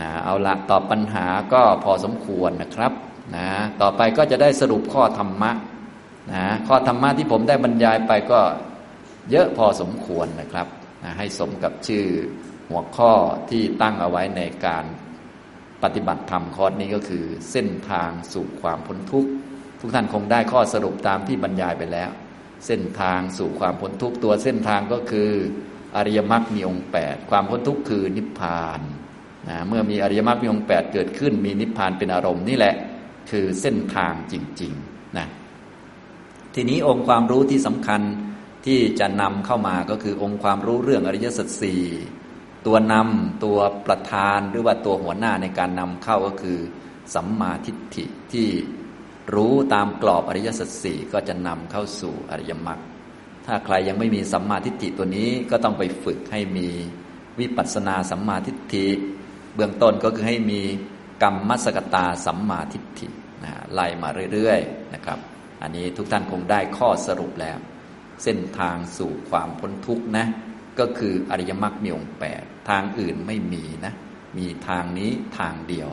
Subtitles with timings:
[0.00, 2.92] นะเอาละตอบปัญหาก็พอสมควรนะครับ
[3.36, 3.48] นะ
[3.80, 5.50] ต่อไปก็จะได้สรุปข้อธรรมะ
[6.32, 8.40] นะข้อธรรมะที่ผมได้บรรยายไปก็
[9.30, 10.66] เยอะพอสมควรนะครับ
[11.04, 12.04] นะให้สมกับชื่อ
[12.70, 13.12] หัวข้อ
[13.50, 14.84] ที่ตั้งเอาไว้ในการ
[15.82, 19.30] ปฏิบัติธรรมคอร์สนี้ก็คือเส้นทางสู่ความพ้นทุกข์
[19.80, 22.10] ทุกท่านคงได้ข้อสรุปตามที่บรรยายไปแล้ว
[22.66, 25.30] เส้นทางสู่ความพ้นทุกข์ตัวเส้นทางก็คือ
[25.96, 28.80] อริยมรรคมีองค์แปดความพ้นทุกข์คือนิพพาน
[29.48, 32.74] นะเมื่อมีอริยมรรคมีองค์แปดเกิดขึ้น มีนิพพานเป็นอารมณ์นี่แหละ
[33.30, 35.26] คือเส้นทางจริงๆนะ
[36.54, 38.00] ทีนี้องค์ความรู้ที่สำคัญ
[38.66, 41.82] ที่จะนำเข้ามาก็คือองค์ความรู้เรื่องอริยสัจสี่
[42.66, 46.58] ตัวนำตัวประธานหรือว่าตัวหัวหน้าในการนำเข้าก็คือ
[47.14, 48.48] สัมมาทิฏฐิที่
[49.34, 52.80] รู้ตามกรอบอริยสัจสี่ก็จะนำเข้าสู่อริยมรรค
[53.46, 56.68] ถ้าใครยังไม่มีสัมมาทิฏฐิตัวนี้ก็ต้องไปฝึกให้มี
[57.40, 58.86] วิปัสสนาสัมมาทิฏฐิ
[59.54, 60.60] เบื้องต้นก็คือให้มี
[61.22, 63.08] กรรมมัสกตาสัมมาทิฏฐิ
[63.44, 65.18] นะไล่มาเรื่อยๆนะครับ
[65.62, 67.58] อันนี้ทุกท่านคงได้ข้อสรุปแล้ว
[68.24, 70.26] เส้นทางสู่ความพ้นทุกข์นะ
[70.78, 73.94] ก็คืออริยมรรคมีองค์แปดทางอื่นไม่มีนะ
[74.38, 75.88] มีทางนี้ทางเดียว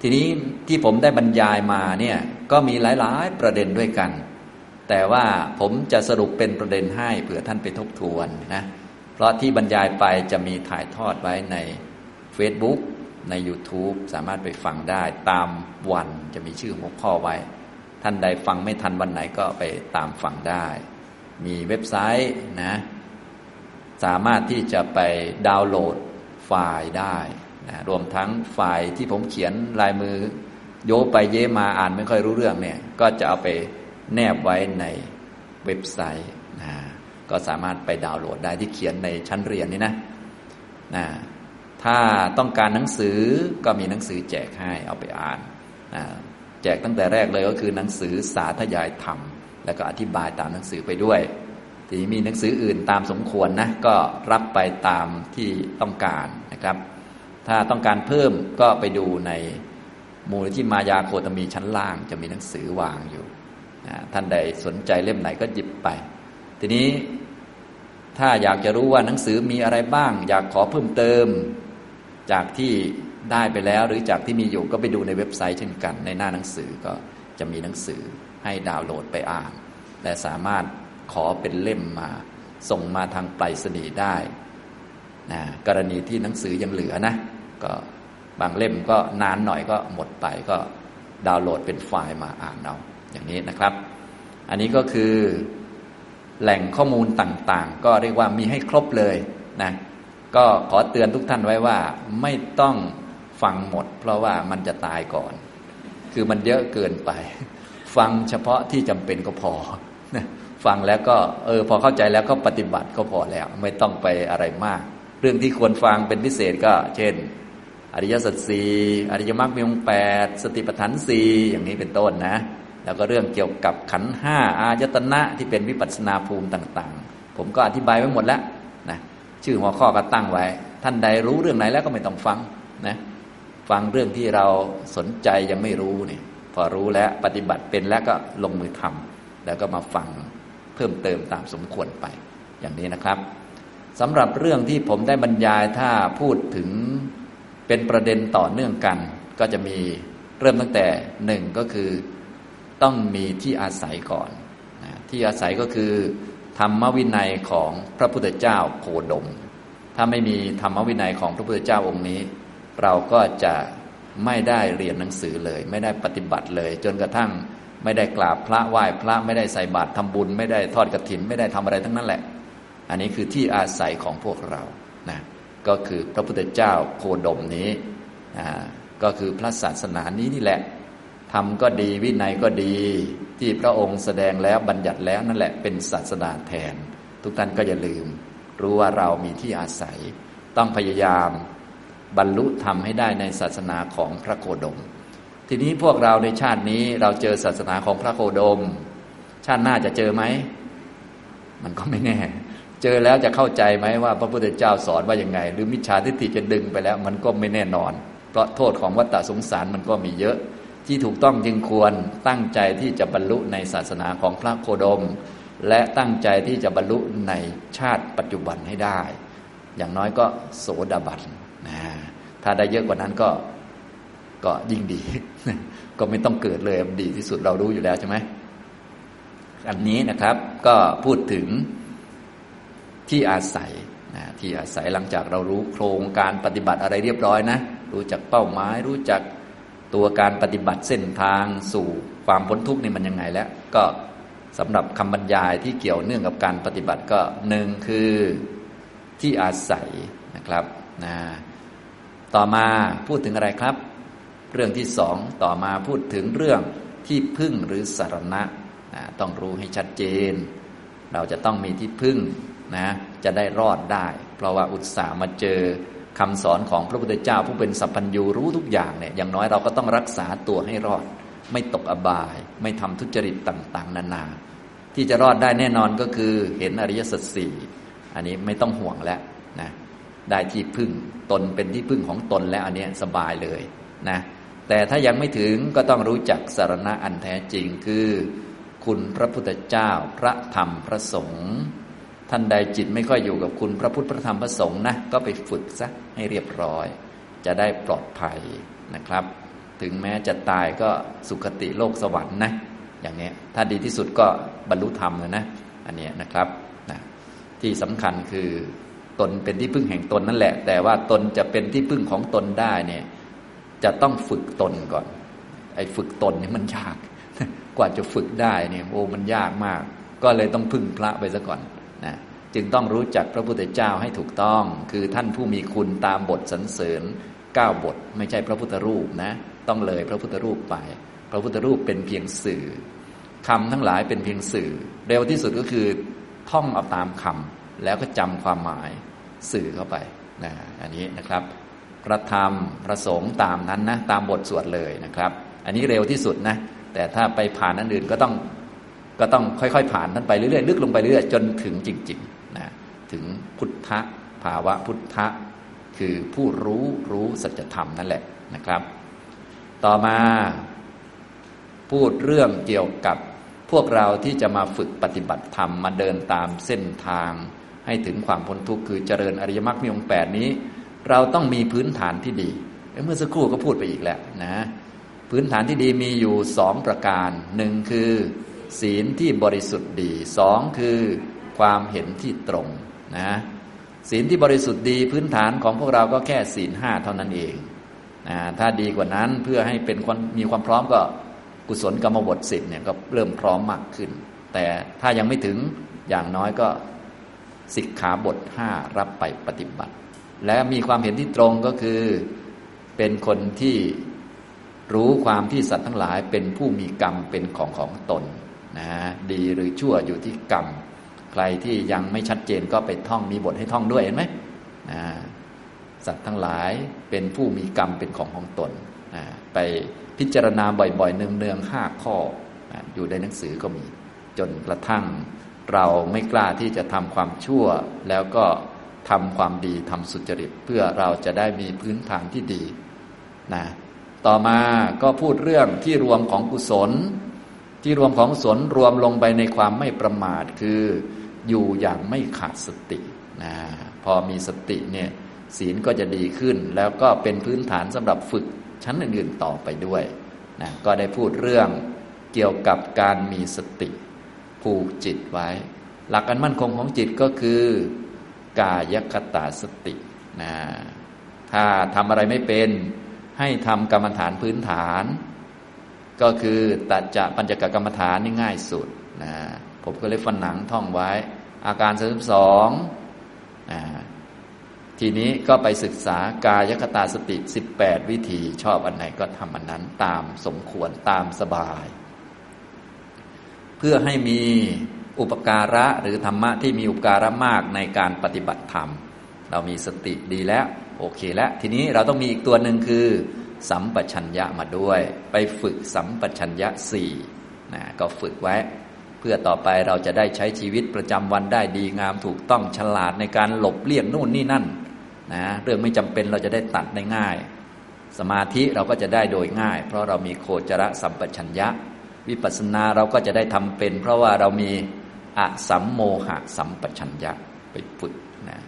[0.00, 0.26] ทีนี้
[0.68, 2.16] ที่ผมได้บรรยายมาเนี่ย
[2.52, 4.10] ก็มีหลายๆประเด็นด้วยกัน
[4.88, 5.24] แต่ว่า
[5.60, 8.62] ผมจะสรุปเป็นประเด็นให้เผื่อท่านไปทบทวนนะ
[9.14, 11.56] เพราะที่บรรยายไปจะมีถ่ายทอดไว้ใน
[12.38, 12.78] Facebook
[13.30, 15.48] ใน YouTube สามารถไปฟังได้ตาม
[15.92, 17.36] วันจะมีชื่อหัวข้อไว้
[18.02, 19.62] ท่านใดฟังไม่ทันวันไหนก็ไป
[19.96, 20.66] ตามฟังได้
[21.46, 22.74] มีเว็บไซต์นะ
[24.04, 25.00] สามารถที่จะไป
[25.48, 25.96] ดาวน์โหลด
[26.46, 27.18] ไฟล์ได้
[27.68, 30.16] นะรวมทั้งไฟล์ที่ผมเขียนลายมือ
[30.86, 33.48] โยไปเยมาอ่านไม่ค่อยรู้เรื่องเนี่ย ก็จะเอาไป
[34.14, 34.84] แนบไว้ใน
[35.64, 36.30] เว็บไซต์
[36.60, 36.72] นะ
[37.30, 39.94] ก็สามารถไปดาวน์โหลดได้ที่เขียนในชั้นเรียนนี่นะ
[40.96, 41.04] นะ
[41.84, 41.98] ถ้า
[42.38, 43.18] ต้องการหนังสือ
[43.64, 45.38] ก็มีหนังสือแจกให้เอาไปอ่าน
[45.94, 46.04] นะ
[46.62, 49.18] แจกตั้งแต่แรกเลยก็คือหนังสือสาธยายธรรม
[49.64, 51.20] แล้วก็อธิบายตามหนังสือไปด้วย
[51.88, 53.94] ทีนี้มีหนังสืออื่นตามสมควรนะก็
[54.32, 55.06] รับไปตาม
[55.36, 55.48] ที่
[55.80, 56.76] ต้องการนะครับ
[57.48, 59.32] ถ้าต้องการเพิ่มก็ไปดูใน
[60.30, 63.24] มูลที่มายาโคตมีชั้นล่าง จะมีหนังสือวางอยู่
[64.12, 65.88] ท่านใดสนใจเล่มไหนก็หยิบไป
[66.60, 66.88] ทีนี้
[68.18, 71.26] ถ้าอยากจะรู้ว่าหนังสือมีอะไรบ้าง อยากขอเพิ่มเติม
[72.32, 72.72] จากที่
[73.32, 76.92] ได้ไปแล้วหรือจากที่มีอยู่ก็ไปดูในเว็บไซต์เช่นกัน ในหน้าหนังสือก็
[77.38, 78.00] จะมีหนังสือ
[78.44, 79.52] ให้ดาวน์โหลดไปอ่าน
[80.02, 80.64] และสามารถ
[81.12, 82.10] ขอเป็นเล่มมา
[82.70, 84.16] ส่งมาทางไปรษณีย์ได้
[85.32, 87.14] นะกรณีที่หนังสือยังเหลือนะ
[87.64, 87.72] ก็
[88.40, 90.56] บางเล่มก็นานหน่อยก็หมดไปก็
[91.26, 92.76] ดาวน์โหลดเป็นไฟล์มาอ่านเอา
[93.12, 93.72] อย่างนี้นะครับ
[94.50, 95.14] อันนี้ก็คือ
[96.42, 99.16] แหล่งข้อมูลต่างๆ ก็เรียกว่ามีให้ครบเลย
[99.62, 99.72] นะ
[100.36, 101.78] ก็ขอเตือนทุกท่านไว้ว่า
[102.22, 102.76] ไม่ต้อง
[103.42, 105.32] ฟังหมด เพราะว่ามันจะตายก่อน
[106.12, 107.10] คือมันเยอะเกินไป
[107.96, 109.54] ฟังเฉพาะที่จำเป็นก็พอ
[110.64, 114.82] ฟังแล้วก็เออพอเข้าใจแล้วก็ปฏิบัติก็พอแล้ว ไม่ต้องไปอะไรมาก
[115.20, 117.14] เรื่องที่ควรฟังเป็นพิเศษก็ เช่น
[117.94, 118.70] อริยสัจสี่
[119.12, 119.92] อริยมรรคมีองค์แป
[120.26, 122.36] ดสติปัฏฐานสี่อย่างนี้เป็นต้นนะ
[122.84, 128.40] แล้วก็เรื่องเกี่ยวกับขันห้าอายตนะที่เป็นวิปัสนาภูมิต่าง ๆ ผมก็อธิบายไว้หมดแล้ว
[129.44, 130.44] ชื่อหัวข้อก็ตั้งไว้
[130.84, 132.38] ท่านใดรู้เรื่องไหนแล้วก็ไม่ต้องฟัง
[132.86, 132.96] นะ
[133.70, 134.46] ฟังเรื่องที่เรา
[134.96, 136.22] สนใจยังไม่รู้เนี่ย
[136.54, 140.08] พอรู้แล้วปฏิบัติเป็นแล้วก็ลงมือทำแล้วก็มาฟัง
[140.74, 142.06] เพิ่มเติมตามสมควรไป
[142.60, 143.18] อย่างนี้นะครับ
[144.00, 145.90] สำหรับเรื่องที่ผมได้บรรยายถ้า
[146.20, 146.68] พูดถึง
[147.68, 148.98] เป็นประเด็นต่อเนื่องกัน
[149.40, 149.78] ก็จะมี
[150.40, 150.86] เริ่มตั้งแต่
[151.26, 151.90] หนึ่งก็คือ
[152.82, 154.30] ต้องมีที่อาศัยก่อน
[155.10, 155.92] ที่อาศัยก็คือ
[156.58, 159.26] ธรรมวินัยของพระพุทธเจ้าโคดม
[159.96, 162.20] ถ้าไม่มีธรรมวินัยของพระพุทธเจ้าองค์นี้
[162.82, 163.54] เราก็จะ
[164.24, 167.30] ไม่ได้เรียนหนังสือเลย ไม่ได้ปฏิบัติเลย จนกระทั่ง
[167.84, 172.20] ไม่ได้กราบพระไหว้พระไม่ได้ใส่บาตรทำบุญ ไม่ได้ทอดกรถิน ไม่ได้ทำอะไรทั้งนั้นแหละ
[172.90, 174.62] อันนี้คือที่อาศัยของพวกเรา
[175.10, 175.20] นะ
[175.68, 177.68] ก็คือพระพุทธเจ้าโคดมนี้
[179.02, 180.60] ก็คือพระศาสนานี้นี่แหละ
[181.32, 182.74] ทำก็ดีวินัยก็ดี
[183.40, 186.74] ที่พระองค์แสดงแล้วบัญญัติแล้วนั่นแหละเป็นศาสดาแทน
[187.22, 188.06] ทุกท่านก็อย่าลืม
[188.60, 189.98] รู้ว่าเรามีที่อาศัย
[190.56, 191.30] ต้องพยายาม
[192.18, 194.78] บรรลุธรรมให้ได้ในศาสนาของพระโคดม
[195.48, 198.60] ทีนี้พวกเราในชาตินี้เราเจอศาสนาของพระโคดม
[199.46, 200.22] ชาติหน้าจะเจอไหม
[201.64, 202.18] มันก็ไม่แน่
[202.82, 207.92] เจอแล้วจะเข้าใจไหมว่าพระพุทธเจ้าสอนว่ายังไง หรือมิจฉาทิฏฐิจะดึงไปแล้ว มันก็ไม่แน่นอน
[208.30, 210.36] เพราะโทษของวัฏฏะสงสารมันก็มีเยอะ
[210.88, 211.92] ที่ถูกต้องจึงควร
[212.28, 215.02] ตั้งใจที่จะบรรลุในศาสนาของพระโคดม
[215.68, 216.98] และตั้งใจที่จะบรรลุ
[217.28, 217.32] ใน
[217.78, 219.00] ชาติปัจจุบันให้ได้
[219.76, 220.24] อย่างน้อยก็
[220.60, 221.20] โสดาบัน
[221.68, 221.78] นะ
[222.42, 223.28] ถ้าได้เยอะกว่านั้นก็
[224.44, 225.00] ก็ยิ่งดี
[225.98, 228.16] ก็ไม่ต้องเกิดเลยดีที่สุดเรารู้อยู่แล้วใช่ไหม
[229.68, 230.36] อันนี้นะครับ
[230.66, 231.46] ก็พูดถึง
[233.10, 233.70] ที่อาศัย
[234.16, 237.58] นะที่อาศัยหลังจากเรารู้โครงการปฏิบัติอะไรเรียบร้อยนะ
[237.92, 239.20] รู้จักเป้าหมาย รู้จัก
[239.94, 241.88] ตัวการปฏิบัติเส้นทางสู่
[242.26, 243.84] ความพ้นทุกข์นี่มันยังไงแล้ว ก็
[244.58, 248.12] สำหรับคำบรรยายที่เกี่ยวเนื่องกับการปฏิบัติก็หนึ่งคือ
[249.20, 249.88] ที่อาศัย
[250.36, 250.64] นะครับ
[251.04, 251.16] นะ
[252.34, 252.66] ต่อมา
[253.08, 253.74] พูดถึงอะไรครับ
[254.54, 256.60] เรื่องที่สองต่อมาพูดถึงเรื่อง
[257.06, 258.42] ที่พึ่งหรือสารณะ
[258.94, 260.32] นะต้องรู้ให้ชัดเจน
[261.12, 262.18] เราจะต้องมีที่พึ่ง
[262.76, 262.88] นะ
[263.24, 264.06] จะได้รอดได้
[264.36, 265.60] เพราะว่าอุตส่าห์มาเจอ
[266.18, 271.04] คำสอนของพระพุทธเจ้าผู้เป็นสัพพัญญูรู้ทุกอย่างเนี่ยอย่างน้อยเราก็ต้องรักษาตัวให้รอด
[271.52, 274.24] ไม่ตกอบาย ไม่ทำทุจริตต่าง ๆ นานา
[274.94, 277.52] ที่จะรอดได้แน่นอนก็คือเห็นอริยสัจสี่
[278.14, 279.20] อันนี้ไม่ต้องห่วงแล้ว
[279.60, 279.70] นะ
[280.30, 280.90] ได้ที่พึ่ง
[281.30, 283.62] ตนเป็นที่พึ่งของตนแล้วอันนี้สบายเลย
[284.10, 284.18] นะ
[284.68, 288.08] แต่ถ้ายังไม่ถึงก็ต้องรู้จักสารณะอันแท้จริงคือ
[288.84, 291.50] คุณพระพุทธเจ้าพระธรรมพระสงฆ์
[292.30, 296.86] ท่านใดจิตไม่ค่อยอยู่กับคุณพระพุทธพระธรรมพระสงฆ์นะก็ไปฝึกซะให้เรียบร้อย
[297.46, 298.38] จะได้ปลอดภัย
[298.94, 299.24] นะครับ
[299.82, 300.90] ถึงแม้จะตายก็
[301.28, 302.52] สุคติโลกสวรรค์นะ
[303.02, 304.26] อย่างนี้ถ้าดีที่สุดก็
[304.70, 305.44] บรรลุธรรมเลยนะ
[305.86, 306.48] อันนี้นะครับ
[306.90, 306.98] นะ
[307.60, 308.48] ที่สำคัญคือ
[309.20, 313.04] ตนเป็นที่พึ่งแห่งตนนั่นแหละ แต่ว่าตนจะเป็นที่พึ่งของตนได้เนี่ย
[313.84, 315.06] จะต้องฝึกตนก่อน
[315.76, 316.96] ไอ้ฝึกตนนี่มันยาก
[317.78, 319.82] กว่าจะฝึกได้เนี่ยโอ้มันยากมาก
[320.22, 321.60] ก็เลยต้องพึ่งพระไปซะก่อน
[322.54, 327.02] จึงต้องรู้จักพระพุทธเจ้าให้ถูกต้อง คือท่านผู้มีคุณตามบทสรรเสริญ
[327.54, 329.32] เก้าบท ไม่ใช่พระพุทธรูปนะ
[329.68, 330.76] ต้องเลยพระพุทธรูปไป
[331.30, 332.64] พระพุทธรูปเป็นเพียงสื่อ
[333.48, 334.70] คำทั้งหลายเป็นเพียงสื่อ
[335.08, 335.86] เร็วที่สุดก็คือ
[336.50, 338.90] ท่องเอาตามคำแล้วก็จำความหมาย
[339.52, 339.96] สื่อเข้าไป
[340.44, 340.52] นะ
[340.82, 341.42] อันนี้นะครับ
[342.04, 342.52] พระธรรม
[342.84, 345.30] พระสงฆ์ตามนั้นนะตามบทสวดเลยนะครับ
[345.66, 346.56] อันนี้เร็วที่สุดนะ
[346.94, 348.34] แต่ถ้าไปผ่านอันอื่นก็ต้อง
[349.20, 352.37] ก็ต้องค่อยๆ ผ่านนั้นไปเรื่อยๆลึกลงไปเรื่อยๆจนถึงจริง ๆ
[353.12, 353.24] ถึง
[353.58, 353.90] พุทธ
[354.44, 355.26] ภาวะพุทธะ
[355.98, 358.22] คือผู้รู้รู้สัจธรรมนั่นแหละ
[358.54, 358.82] นะครับ
[359.84, 360.18] ต่อมา
[361.90, 363.16] พูดเรื่องเกี่ยวกับ
[363.70, 367.32] พวกเราที่จะมาฝึกปฏิบัติธรรมมาเดินตามเส้นทาง
[367.86, 370.48] ให้ถึงความพ้นทุกข์คือเจริญอริยมรรคมีองค์แปดนี้
[371.08, 372.50] เราต้องมีพื้นฐานที่ดี
[373.04, 374.56] เมื่อสักครู่ก็พูดไปอีกแล้วนะ
[375.30, 378.12] พื้นฐานที่ดีมีอยู่สองประการหนึ่งคือ
[378.80, 380.98] ศีลที่บริสุทธิ์ดีสองคือ
[381.58, 382.68] ความเห็นที่ตรง
[383.16, 383.30] นะ
[384.10, 387.54] ศีลที่บริสุทธิ์ดีพื้นฐานของพวกเราก็แค่ศีลห้าเท่านั้นเอง
[388.28, 391.00] นะถ้าดีกว่านั้นเพื่อให้เป็นนมีความพร้อมก็
[391.68, 394.10] กุศลกรรมบทสิบเนี่ยก็เริ่มพร้อมมากขึ้น
[394.54, 394.64] แต่
[395.00, 395.56] ถ้ายังไม่ถึง
[396.08, 396.68] อย่างน้อยก็
[397.74, 399.94] สิกขาบทห้ารับไปปฏิบัติ
[400.46, 402.00] และมีความเห็นที่ตรงก็คือ
[402.96, 403.76] เป็นคนที่
[404.94, 408.22] รู้ความที่สัตว์ทั้งหลายเป็นผู้มีกรรมเป็นของของตน
[408.78, 408.88] นะ
[409.32, 410.66] ดีหรือชั่วอยู่ที่กรรม
[411.32, 414.24] ใครที่ยังไม่ชัดเจนก็ไปท่องมีบทให้ท่องด้วยเห็นไหม
[416.06, 416.70] สัตว์ทั้งหลาย
[417.10, 418.70] เป็นผู้มีกรรมเป็นของของตน
[419.54, 419.58] ไป
[420.18, 422.16] พิจารณาบ่อยๆ เนืองๆห้าข้อ
[422.94, 423.84] อยู่ในหนังสือก็มี
[424.38, 425.04] จนกระทั่ง
[425.72, 427.66] เราไม่กล้าที่จะทำความชั่ว
[428.08, 428.44] แล้วก็
[429.10, 432.62] ทำความดีทำสุจริต เพื่อเราจะได้มีพื้นฐานที่ดี
[433.54, 433.64] นะ
[434.26, 434.58] ต่อมา
[435.02, 436.90] ก็พูดเรื่องที่รวมของกุศล
[437.82, 440.82] ที่รวมของกุศลรวมลงไปในความไม่ประมาทคือ
[441.48, 442.98] อยู่อย่างไม่ขาดสติ
[443.42, 443.54] นะ
[444.04, 445.08] พอมีสติเนี่ย
[445.56, 448.44] ศีลก็จะดีขึ้น แล้วก็เป็นพื้นฐานสำหรับฝึก
[448.84, 450.02] ชั้นอื่นๆต่อไปด้วย
[450.62, 451.68] นะก็ได้พูดเรื่อง
[452.34, 453.88] เกี่ยวกับการมีสติ
[454.62, 455.48] ผูกจิตไว้
[456.10, 457.62] หลักการมั่นคงของจิตก็คือ
[458.60, 459.94] กายคตาสติ
[460.42, 460.52] นะ
[461.52, 462.70] ถ้าทำอะไรไม่เป็น
[463.38, 465.04] ให้ทำกรรมฐานพื้นฐาน
[466.22, 466.60] ก็คือ
[466.90, 468.88] ตัดจะปัญจกกรรมฐานนี่ง่ายสุด
[469.22, 469.32] นะ
[469.84, 471.10] ผมก็เลยฟันหนังท่องไว้
[471.66, 472.68] อาการสาสอง
[474.98, 477.36] ทีนี้ก็ไปศึกษากายคตาสติ
[477.74, 481.86] 18 วิธีชอบอันไหนก็ทำอันนั้นตามสมควรตามสบาย
[483.78, 484.40] เพื่อให้มี
[485.20, 488.88] อุปการะหรือธรรมะที่มีอุปการะมากในการปฏิบัติธรรม
[489.50, 490.66] เรามีสติดีแล้ว
[490.98, 493.06] โอเคแล้ว ทีนี้เราต้องมีอีกตัวหนึ่งคือ
[493.70, 495.00] สัมปชัญญะมาด้วย
[495.32, 497.12] ไปฝึกสัมปชัญญะสี่
[497.74, 498.56] นะก็ฝึกไว้
[499.20, 504.64] เพื่อต่อไปเราจะได้ใช้ชีวิตประจำวันได้ดีงามถูกต้องฉลาดในการหลบเลี่ยงนู่นนี่นั่น
[505.32, 507.36] นะเรื่องไม่จำเป็นเราจะได้ตัดได้ง่าย
[508.18, 511.68] สมาธิเราก็จะได้โดยง่าย เพราะเรามีโคจรสัมปชัญญะ
[512.28, 514.70] วิปัสสนาเราก็จะได้ทำเป็น เพราะว่าเรามี
[515.38, 517.32] อสัมโมหะสัมปชัญญะ
[517.72, 518.14] ไปฝึก
[518.48, 518.58] นะ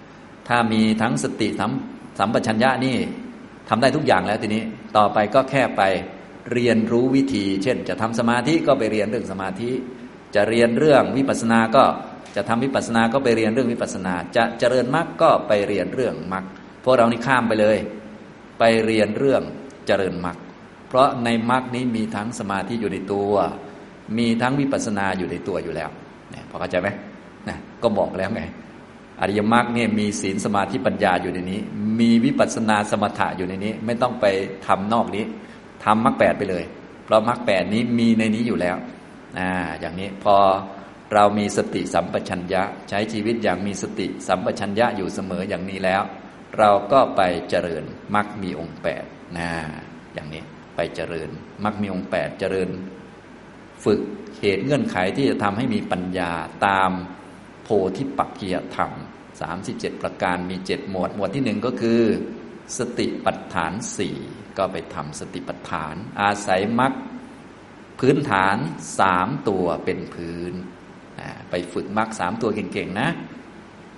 [0.49, 1.70] ถ้ามีทั้งสติสัม
[2.18, 2.97] สัมปชัญญะนี่
[3.68, 4.62] ทำได้ทุกอย่างแล้วทีนี้
[4.97, 5.82] ต่อไปก็แค่ไป
[6.52, 9.70] เรียนรู้วิธี เช่น จะทำสมาธิก็ไปเรียนเรื่องสมาธิ
[10.35, 11.85] จะเรียนเรื่องวิปัสสนาก็
[12.37, 16.44] จะทำวิปัสสนาก็ไปเรียนเรื่องวิปัสสนา จะเจริญมรรคก็ไปเรียนเรื่องมรรค
[16.85, 17.76] พวกเรานี่ข้ามไปเลย
[18.59, 19.42] ไปเรียนเรื่อง
[19.87, 20.37] เจริญมรรค
[20.88, 23.32] เพราะในมรรคนี้มีทั้งสมาธิอยู่ในตัว
[24.18, 25.90] มีทั้งวิปัสสนาอยู่ในตัวอยู่แล้ว
[26.30, 26.88] เนี่ยพอเข้าใจไหม
[27.49, 28.42] นะก็บอกแล้วไง
[29.21, 31.61] อริยมรรคเนี่ยมีศีลสมาธิปัญญาอยู่ในนี้
[32.00, 34.27] มีวิปัสสนาสมถะอยู่ในนี้ ไม่ต้องไป
[34.67, 35.25] ทำนอกนี้
[35.85, 36.65] ทำมรรคแปดไปเลย
[37.05, 38.77] เพราะมรรคแปดนี้มีในนี้อยู่แล้ว
[39.39, 40.37] อ่าอย่างนี้พอ
[41.15, 46.03] เรามีสติสัมปชัญญะ ใช้ชีวิตอย่างมีสติสัมปชัญญะอยู่เสมออย่างนี้แล้ว
[46.59, 47.85] เราก็ไปเจริญ
[48.15, 49.05] มรรคมีองค์แปด
[49.39, 49.50] นะ
[50.15, 50.43] อย่างนี้
[50.77, 51.31] ไปเจริญ
[51.65, 52.69] มรรคมีองค์แปดเจริญ
[53.85, 54.00] ฝึก
[54.41, 56.31] เหตุเงื่อนไขที่จะทำให้มีปัญญา
[56.67, 56.91] ตาม
[57.62, 58.91] โพธิปักกียธรรม
[59.40, 62.02] 37ประการมี7หมวด หมวดที่หนึ่งก็คือ
[62.78, 64.16] สติปัฏฐานสี่
[64.59, 66.92] ก็ไปทำสติปัฏฐาน อาศัยมรรค
[68.00, 68.56] พื้นฐาน
[68.99, 70.52] สามตัวเป็นพื้น
[71.50, 73.11] ไปฝึกมรรคสามตัวเก่งๆนะ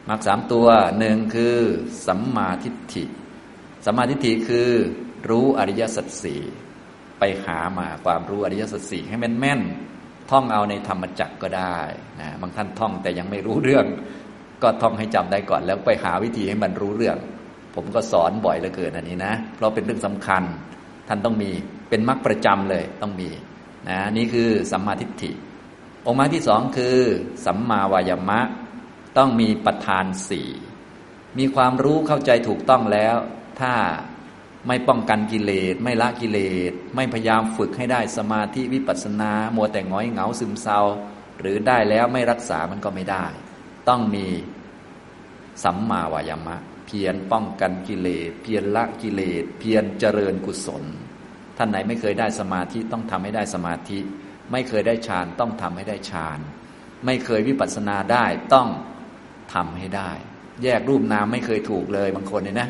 [0.08, 0.66] มรรคสามตัว
[0.98, 1.56] หนึ่งคือ
[2.06, 3.04] สัมมาทิฏฐิ
[3.84, 4.70] สัมมาทิฏฐิคือ
[5.30, 6.42] รู้อริยสัจสี่
[7.18, 9.60] ไปหามาความรู้อริยสัจสี่ให้แม่นแม่น
[10.30, 11.78] ท่องเอาในธรรมจักรก็ได้
[12.20, 13.86] นะบางท่านท่องแต่ยังไม่รู้เรื่อง
[14.62, 17.18] ก็ท่องให้จำได้ก่อน แล้วไปหาวิธีให้มันรู้เรื่อง
[17.74, 20.42] ผมก็สอนบ่อยเหลือเกินอันนี้นะ เพราะเป็นเรื่องสำคัญ
[21.08, 21.50] ท่านต้องมี
[21.88, 23.30] เป็นมรรคประจำเลยต้องมี
[23.88, 25.30] นะนี่คือสัมมาทิฏฐิ
[26.06, 26.96] องค์มรรคที่สองคือ
[27.46, 28.40] สัมมาวายามะ
[29.18, 30.48] ต้องมีประธานสี่
[31.38, 33.16] มีความรู้เข้าใจถูกต้องแล้ว
[33.60, 33.74] ถ้า
[34.68, 36.38] ไม่ป้องกันกิเลส ไม่ละกิเล
[36.70, 40.80] ส ไม่พยายามฝึกให้ได้สมาธิวิปัสสนา มัวแต่ง้อยเหงาซึมเศร้า
[41.40, 43.24] หรือได้แล้วไม่รักษามันก็ไม่ได้
[43.88, 44.26] ต้องมี
[45.64, 50.84] สัมมาวายามะ เพียรป้องกันกิเลสเพียรละกิเลสเพียรเจริญกุศล
[51.56, 53.98] ท่านไหนไม่เคยได้สมาธิต้องทำให้ได้สมาธิ
[54.52, 56.38] ไม่เคยได้ฌานต้องทำให้ได้ฌาน
[57.04, 58.68] ไม่เคยวิปัสสนาได้ต้อง
[59.54, 60.10] ทำให้ได้
[60.62, 62.68] แยกรูปนามไม่เคยถูกเลยบางคนเนี่ยนะ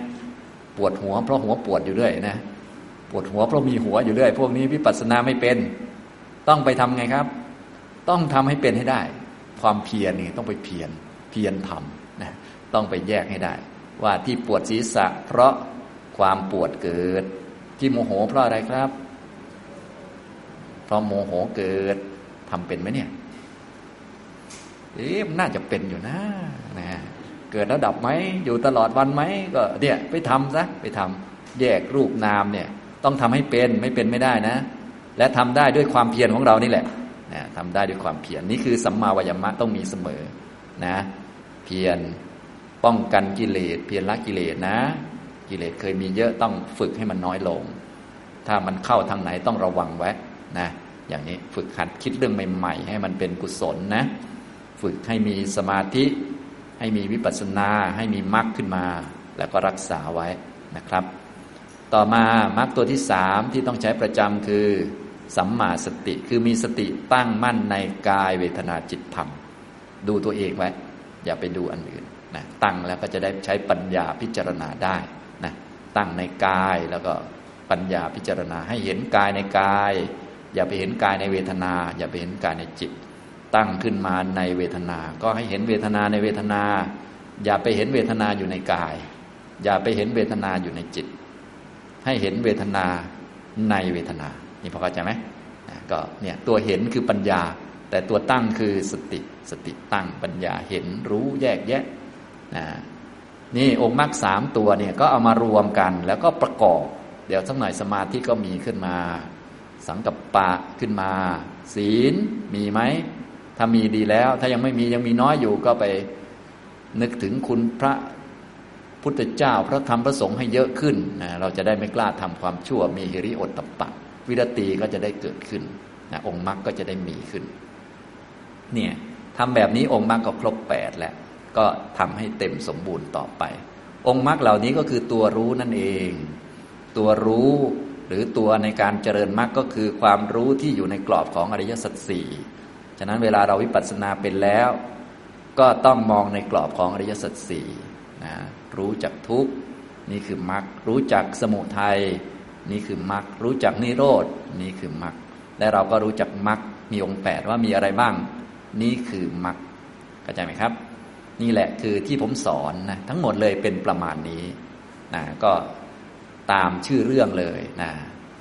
[0.77, 2.37] ปวดหัวเพราะหัวปวดอยู่ด้วยนะ
[3.11, 5.57] ปวดหัวเพราะมีหัวอยู่ด้วยพวกนี้วิปัสสนาไม่เป็น
[6.49, 7.27] ต้องไปทำไงครับ
[8.09, 9.03] ต้องทำให้เป็นให้ได้
[9.63, 10.91] ความเพียรนี่ต้องไปเพียร
[11.31, 12.33] เพียรทำนะ
[12.75, 13.55] ต้องไปแยกให้ได้
[14.03, 15.55] ว่าที่ปวดศีรษะ เพราะ
[16.19, 17.25] ความปวดเกิด
[17.79, 18.91] ที่โมโหเพราะอะไรครับ
[20.85, 21.97] เพราะโมโหเกิด
[22.51, 23.09] ทำเป็นไหมเนี่ย
[24.95, 26.19] เอ๊ะน่าจะเป็นอยู่นะ
[26.79, 26.89] นะ
[27.53, 28.09] เกิดระดับไหม
[28.45, 29.23] อยู่ตลอดวันไหม
[29.55, 32.69] ก็เนี่ยไปทำซะไปทำแยกรูปนามเนี่ย
[33.05, 34.57] ต้องทำให้เป็นไม่เป็นไม่ได้นะ
[35.19, 36.85] และทำได้ด้วยความเพียรของเรานี่แหละ
[37.33, 40.23] นะทำได้ด้วยความเพียรนนี่คือสัมมาวายามะต้องมีเสมอ
[40.87, 40.97] นะ
[41.65, 41.99] เพียร
[42.85, 44.79] ป้องกันกิเลสเพียรละกิเลสนะ
[45.49, 47.63] กิเลสเคยมีเยอะต้องฝึกให้มันน้อยลง
[48.47, 50.11] ถ้ามันเข้าทางไหนต้องระวังไว้
[50.59, 50.69] นะ
[51.09, 54.05] อย่างนี้ฝึกหัดคิดเรื่องใหม่ ๆ ให้มันเป็นกุศลนะ
[54.83, 56.05] ฝึกให้มีสมาธิ
[56.79, 58.87] ให้มีวิปัสสนา ให้มีมรรคขึ้นมา
[59.39, 60.29] แล้วก็รักษาไว้
[60.77, 61.05] นะครับ
[61.95, 62.25] ต่อมา
[62.59, 64.69] มรรคตัวที่สามที่ต้องใช้ประจำคือ
[65.37, 67.77] สัมมาสติคือมีสติตั้งมั่นใน
[68.09, 69.29] กายเวทนาจิตธรรม
[70.09, 70.69] ดูตัวเองไว้
[71.25, 74.97] อย่าไปดูอันอื่นนะตั้งแล้วก็จะได้ใช้ปัญญาพิจารณาได้
[75.45, 75.53] นะ
[75.97, 77.13] ตั้งในกายแล้วก็
[77.71, 79.93] ปัญญาพิจารณาให้เห็นกายในกาย
[80.55, 82.93] อย่าไปเห็นกายในเวทนา อย่าไปเห็นกายในจิต
[83.55, 86.63] ตั้งขึ้นมาในเวทนา ก็ให้เห็นเวทนาในเวทนา
[87.45, 88.95] อย่าไปเห็นเวทนาอยู่ในกาย
[89.65, 91.07] อย่าไปเห็นเวทนาอยู่ในจิต
[92.05, 92.87] ให้เห็นเวทนา
[93.71, 94.29] ในเวทนา
[94.63, 95.13] นี่พอเข้าใจไหม
[95.91, 97.43] ก็เนี่ยตัวเห็นคือปัญญา
[97.91, 101.83] แต่ตัวตั้งคือสติสติตั้งปัญญาเห็นรู้แยกแยะ
[102.57, 102.65] นะ
[103.57, 106.85] นี่องค์มรรคสามตัวเนี่ยก็เอามารวมกันแล้วก็ประกอบ
[107.29, 108.97] เดี๋ยวสักหน่อยสมาธิก็มีขึ้นมา
[109.89, 110.51] สังกัปปะ
[110.81, 111.11] ขึ้นมา
[111.75, 112.15] ศีล
[112.55, 112.81] มีไหม
[113.57, 115.85] ถ้ามีดีแล้ว ถ้ายังไม่มียังมีน้อยอยู่ก็ไป
[117.01, 117.95] นึกถึงคุณพระ
[119.03, 123.89] พุทธเจ้าพระธรรมพระสงฆ์ให้เยอะขึ้นนะเราจะได้ไม่กล้าทำความชั่วมีฮิริโอตตปะ
[124.29, 125.63] วิรตีก็จะได้เกิดขึ้น
[126.13, 127.45] นะองค์มรรคก็จะได้มีขึ้น
[128.75, 128.93] เนี่ย
[129.39, 131.15] ทำแบบนี้องค์มรรคก็ครบแปดแล้ว
[131.57, 131.65] ก็
[131.99, 133.43] ทำให้เต็มสมบูรณ์ต่อไป
[134.09, 136.11] องค์มรรคเหล่านี้ก็คือตัวรู้นั่นเอง
[136.97, 137.53] ตัวรู้
[138.09, 142.29] หรือตัวในการเจริญมรรคก็คือความรู้ที่อยู่ในกรอบของอริยสัจสี่
[142.99, 144.71] ฉะนั้นเวลาเราวิปัสสนาเป็นแล้ว
[145.59, 147.69] ก็ต้องมองในกรอบของอริยสัจสี่
[148.25, 148.35] นะ
[148.79, 149.47] รู้จักทุก
[150.11, 151.99] นี่คือมรรครู้จักสมุทัย
[152.71, 154.25] นี่คือมรรครู้จักนิโรด
[154.61, 155.15] นี่คือมรรค
[155.59, 156.61] และเราก็รู้จักมรรค
[156.93, 158.15] มีองค์แปดว่ามีอะไรบ้าง
[158.83, 159.57] นี่คือมรรค
[160.23, 160.73] เข้าใจไหมครับ
[161.43, 164.45] นี่แหละคือที่ผมสอนนะทั้งหมดเลยเป็นประมาณนี้
[165.15, 165.53] นะก็
[166.53, 167.91] ตามชื่อเรื่องเลยนะ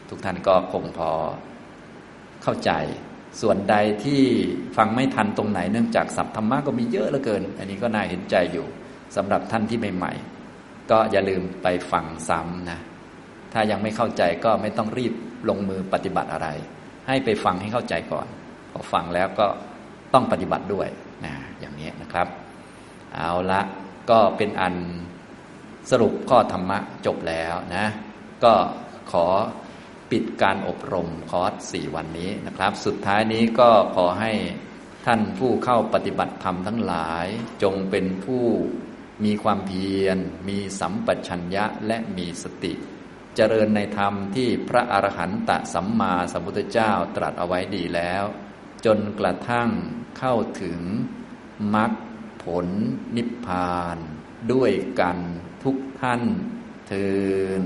[0.09, 1.11] ทุกท่านก็คงพอ
[2.43, 2.71] เข้าใจ
[3.41, 4.21] ส่วนใดที่
[4.77, 8.65] ฟังไม่ทันตรงไหนเนื่องจากศัพท์ธรรมะก็มีเยอะเหลือเกิน อันนี้ก็น่าเห็นใจอยู่
[9.15, 12.79] สำหรับท่านที่ใหม่ๆก็อย่าลืมไปฟังซ้ำนะ
[13.53, 15.13] ถ้ายังไม่เข้าใจก็ไม่ต้องรีบ
[15.50, 16.48] ลงมือปฏิบัติอะไร
[17.08, 18.27] ให้ไปฟังให้เข้าใจก่อน
[18.72, 19.48] พอฟังแล้วก็
[20.13, 20.88] ต้องปฏิบัติด้วย
[21.25, 22.27] นะอย่างนี้นะครับ
[23.15, 23.62] เอาละ
[24.10, 24.75] ก็เป็นอัน
[25.91, 27.86] สรุปข้อธรรมะจบแล้วนะ
[28.43, 28.53] ก็
[29.12, 29.25] ขอ
[30.12, 34.31] ปิดการอบรมคอร์สสี่วันนี้นะครับ สุดท้ายนี้ก็ขอให้
[35.05, 37.27] ท่านผู้เข้าปฏิบัติธรรมทั้งหลาย
[37.63, 38.43] จงเป็นผู้
[39.25, 40.17] มีความเพียร
[40.50, 42.74] มีสัมปชัญญะและมีสติ
[43.35, 48.23] เจริญในธรรมที่พระอรหันตสัมมาสัมพุทธเจ้าตรัสเอาไว้ดีแล้ว
[48.85, 49.69] จนกระทั่ง
[50.17, 50.81] เข้าถึง
[51.75, 51.91] มรรค
[52.43, 52.67] ผล
[53.15, 53.97] นิพพาน
[54.51, 55.17] ด้วยกัน
[55.63, 56.21] ทุกท่าน
[56.88, 57.11] เทิ
[57.61, 57.63] น